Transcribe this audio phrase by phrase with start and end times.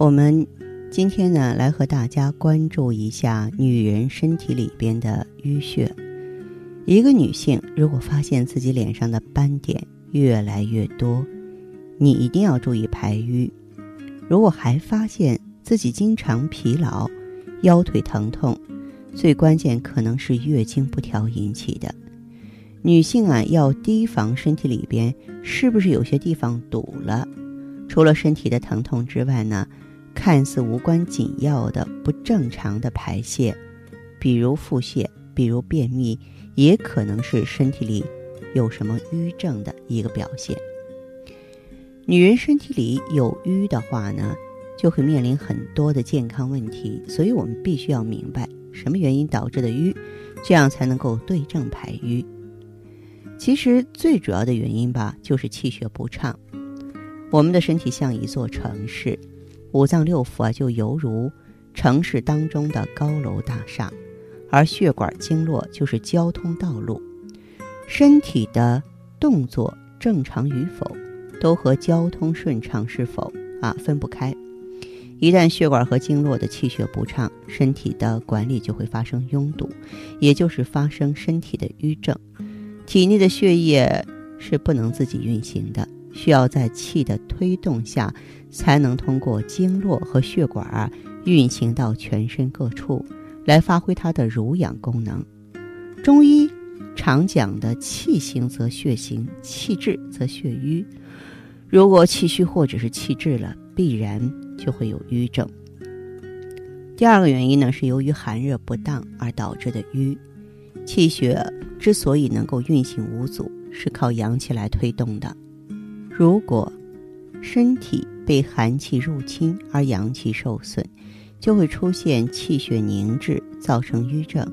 [0.00, 0.46] 我们。
[0.90, 5.94] 今天呢，来和大家关注一下女人身体里边的淤血。
[6.86, 9.78] 一个女性如果发现自己脸上的斑点
[10.12, 11.22] 越来越多，
[11.98, 13.52] 你一定要注意排瘀。
[14.26, 17.06] 如果还发现自己经常疲劳、
[17.60, 18.58] 腰腿疼痛，
[19.14, 21.94] 最关键可能是月经不调引起的。
[22.80, 27.28] 女性啊，要提防身体里边是不是有些地方堵了。
[27.86, 29.68] 除了身体的疼痛之外呢？
[30.20, 33.56] 看似无关紧要的不正常的排泄，
[34.18, 36.18] 比如腹泻，比如便秘，
[36.56, 38.04] 也可能是身体里
[38.54, 40.54] 有什么瘀症的一个表现。
[42.04, 44.34] 女人身体里有瘀的话呢，
[44.78, 49.96] 就会面临很多的健康问题，所以我们必须要明白什么原因导致的瘀，
[50.44, 52.22] 这样才能够对症排瘀。
[53.38, 56.38] 其实最主要的原因吧，就是气血不畅。
[57.30, 59.18] 我们的身体像一座城市。
[59.72, 61.30] 五脏六腑啊，就犹如
[61.74, 63.92] 城市当中的高楼大厦，
[64.50, 67.00] 而血管经络就是交通道路。
[67.86, 68.82] 身体的
[69.18, 70.96] 动作正常与否，
[71.40, 74.34] 都和交通顺畅是否啊分不开。
[75.18, 79.68] 一旦血管和经络的气血不畅，身体的管理就会发生拥堵，
[80.18, 82.16] 也就是发生身体的瘀症。
[82.86, 84.04] 体内的血液
[84.38, 85.86] 是不能自己运行的。
[86.12, 88.12] 需要在气的推动下，
[88.50, 90.90] 才能通过经络和血管儿
[91.24, 93.04] 运行到全身各处，
[93.44, 95.24] 来发挥它的濡养功能。
[96.02, 96.50] 中医
[96.96, 100.84] 常讲的气行则血行，气滞则血瘀。
[101.68, 104.20] 如果气虚或者是气滞了，必然
[104.58, 105.48] 就会有瘀症。
[106.96, 110.18] 第二个原因呢，是由于寒热不当而导致的瘀。
[110.84, 111.40] 气血
[111.78, 115.34] 之所以能够运行无阻，是靠阳气来推动的。
[116.20, 116.70] 如果
[117.40, 120.84] 身体被寒气入侵而阳气受损，
[121.40, 124.46] 就会出现气血凝滞，造成瘀症。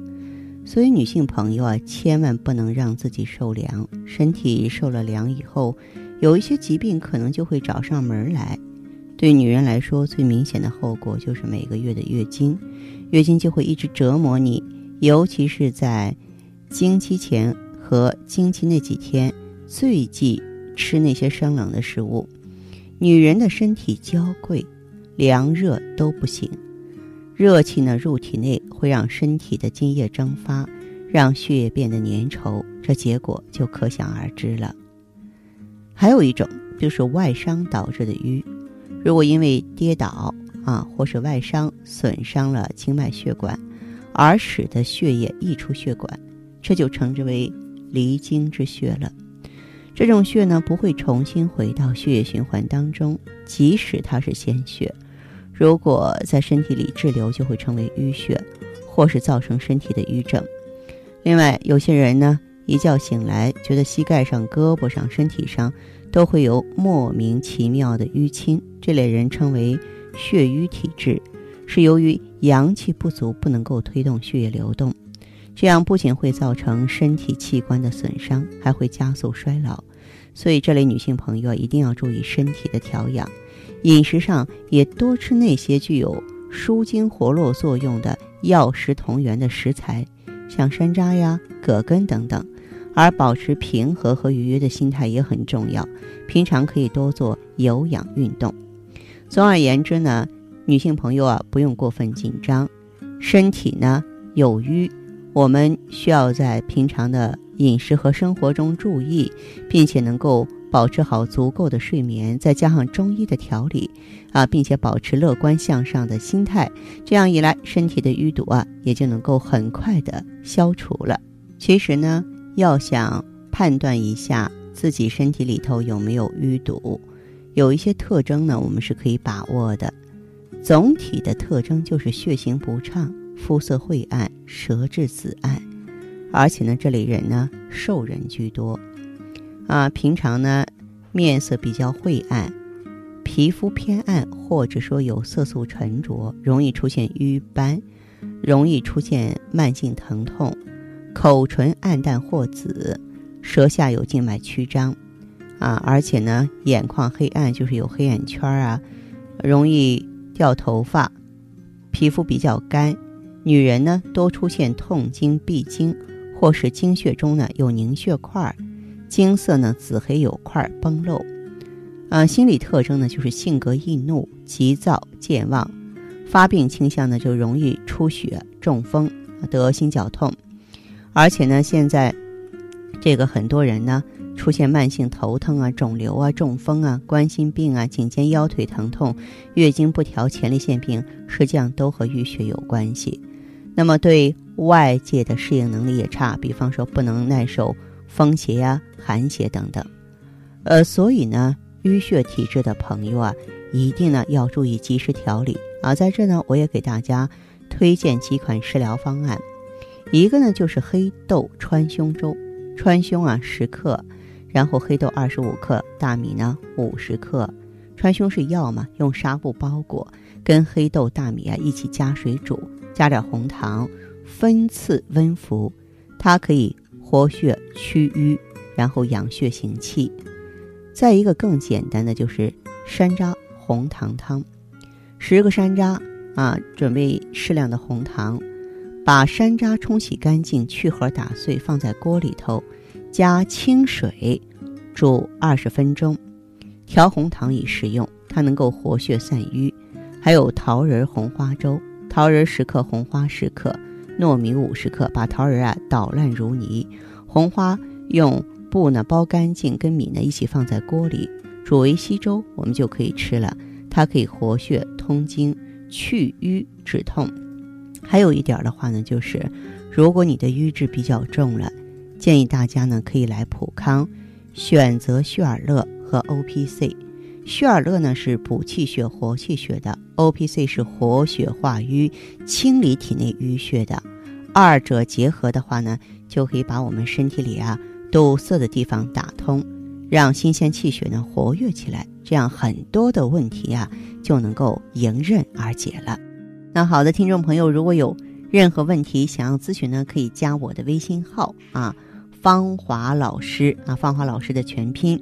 [0.64, 3.86] 所以女性朋友啊，千万不能让自己受凉。
[4.06, 5.76] 身体受了凉以后，
[6.22, 8.58] 有一些疾病可能就会找上门来。
[9.18, 12.58] 对女人来说，最明显的后果就是每个月的月经，
[13.12, 14.64] 月经就会一直折磨你，
[15.02, 16.16] 尤其是在
[16.70, 19.34] 经期前和经期那几天，
[19.68, 20.42] 最忌。
[20.78, 22.30] 吃那些生冷的食物，
[23.00, 24.66] 女人的身体娇贵，
[25.18, 26.50] 凉热都不行。
[27.36, 30.68] 热气呢入体内会让身体的津液蒸发，
[31.10, 34.74] 让血液变得粘稠，这结果就可想而知了。
[35.94, 36.48] 还有一种
[36.80, 38.46] 就是外伤导致的瘀，
[39.04, 40.34] 如果因为跌倒
[40.64, 43.60] 啊或是外伤损伤了经脉血管，
[44.14, 46.20] 而使得血液溢出血管，
[46.62, 47.52] 这就称之为
[47.90, 49.12] 离经之血了。
[49.98, 54.94] 这种血呢不会重新回到血液循环当中，即使它是鲜血，
[55.52, 58.40] 如果在身体里滞留，就会成为淤血，
[58.86, 60.44] 或是造成身体的瘀症。
[61.24, 65.74] 另外，有些人呢一觉醒来，觉得膝盖上、胳膊上、身体上
[66.12, 69.80] 都会有莫名其妙的淤青，这类人称为
[70.16, 71.20] 血瘀体质，
[71.66, 74.94] 是由于阳气不足，不能够推动血液流动。
[75.56, 79.84] 这样不仅会造成身体器官的损伤，还会加速衰老。
[80.38, 83.28] 所以，这类女性朋友一定要注意身体的调养，
[83.82, 90.06] 饮食上也多吃那些具有舒筋活络作用的药食同源的食材，
[90.48, 92.46] 像山楂呀、葛根等等。
[92.94, 95.84] 而保持平和和愉悦的心态也很重要。
[96.28, 98.54] 平常可以多做有氧运动。
[99.28, 100.28] 总而言之呢，
[100.68, 102.70] 女性朋友啊，不用过分紧张，
[103.20, 104.04] 身体呢
[104.36, 104.92] 有瘀。
[105.34, 109.32] 我们需要在平常的饮食和生活中注意，
[109.70, 113.90] 并且能够保持好足够的睡眠，再加上中医的调理，
[114.32, 116.72] 啊，并且保持乐观向上的心态，
[117.06, 121.20] 这样一来，身体的淤堵啊，也就能够很快的消除了。
[121.58, 122.24] 其实呢，
[122.56, 127.00] 要想判断一下自己身体里头有没有淤堵，
[127.54, 129.94] 有一些特征呢，我们是可以把握的。
[130.62, 133.14] 总体的特征就是血行不畅。
[133.40, 135.62] 肤色晦暗，舌质紫暗，
[136.32, 138.80] 而且呢，这类人呢，瘦人居多，
[139.68, 140.66] 啊，平常呢，
[141.12, 142.54] 面色比较晦暗，
[143.24, 147.82] 皮肤偏暗或者说有色素沉着，容易出现瘀斑，
[148.44, 150.56] 容易出现慢性疼痛，
[151.14, 153.00] 口唇暗淡或紫，
[153.42, 154.96] 舌下有静脉曲张，
[155.60, 158.82] 啊，而且呢，眼眶黑暗，就是有黑眼圈啊，
[159.44, 161.12] 容易掉头发，
[161.92, 162.96] 皮肤比较干，
[163.44, 165.96] 女人呢多出现痛经、闭经，
[166.40, 168.56] 或是经血中呢有凝血块，
[169.10, 171.20] 经色呢紫黑有块崩漏。
[172.10, 175.70] 啊，心理特征呢，就是性格易怒、急躁、健忘；
[176.26, 179.12] 发病倾向呢，就容易出血、中风、
[179.52, 180.32] 得心绞痛。
[181.12, 182.16] 而且呢，现在
[183.02, 184.02] 这个很多人呢，
[184.38, 189.14] 出现慢性头疼啊、肿瘤啊、中风啊、冠心病啊、颈肩腰腿疼痛、
[189.56, 193.20] 月经不调、前列腺病，实际上都和淤血有关系。
[193.78, 197.76] 那么对外界的适应能力也差，比方说不能耐受
[198.08, 199.86] 风邪呀、寒邪等等。
[200.64, 201.56] 呃，所以呢。
[201.84, 203.34] 淤血体质的朋友啊，
[203.72, 205.96] 一定呢要注意及时调理啊。
[205.96, 207.30] 在这呢，我也给大家
[207.70, 209.40] 推荐几款食疗方案。
[210.12, 212.36] 一个呢就是黑豆川芎粥，
[212.76, 214.04] 川芎啊十克，
[214.50, 217.50] 然后黑豆二十五克，大米呢五十克。
[217.96, 220.12] 川芎是药嘛，用纱布包裹，
[220.44, 222.60] 跟黑豆、大米啊一起加水煮，
[222.98, 223.88] 加点红糖，
[224.26, 225.72] 分次温服。
[226.18, 228.40] 它可以活血祛瘀，
[228.76, 230.12] 然后养血行气。
[230.96, 232.52] 再一个更简单的就是
[232.88, 234.44] 山楂红糖汤，
[235.20, 236.02] 十个山楂
[236.34, 238.42] 啊，准备适量的红糖，
[239.06, 242.64] 把山楂冲洗干净，去核打碎，放在锅里头，
[243.12, 244.42] 加清水
[244.96, 246.18] 煮二十分钟，
[246.88, 249.72] 调红糖以食用，它能够活血散瘀。
[250.20, 251.80] 还有桃仁红花粥，
[252.18, 253.80] 桃仁十克，红花十克，
[254.20, 256.88] 糯米五十克，把桃仁啊捣烂如泥，
[257.28, 257.78] 红花
[258.10, 258.44] 用。
[258.72, 261.30] 布呢包干净，跟米呢一起放在锅里
[261.64, 263.56] 煮为稀粥，我们就可以吃了。
[263.88, 265.56] 它可以活血通经、
[265.92, 267.32] 去瘀止痛。
[268.02, 269.52] 还有一点的话呢，就是
[269.92, 271.72] 如果你的瘀滞比较重了，
[272.18, 274.10] 建议大家呢可以来普康，
[274.54, 276.98] 选择旭尔乐和 O P C。
[277.48, 282.12] 血尔乐呢是补气血、活气血的，O P C 是活血化瘀、
[282.46, 284.04] 清理体内淤血的。
[284.54, 287.80] 二者结合的话呢，就可以把我们身体里啊。
[288.12, 289.64] 堵塞的地方打通，
[290.10, 293.90] 让新鲜气血呢活跃起来，这样很多的问题啊
[294.22, 296.20] 就能够迎刃而解了。
[296.74, 298.16] 那好的，听众朋友，如果有
[298.52, 301.96] 任何问题想要咨询呢，可以加我的微信号啊，
[302.42, 305.22] 芳华老师啊，芳华老师的全拼，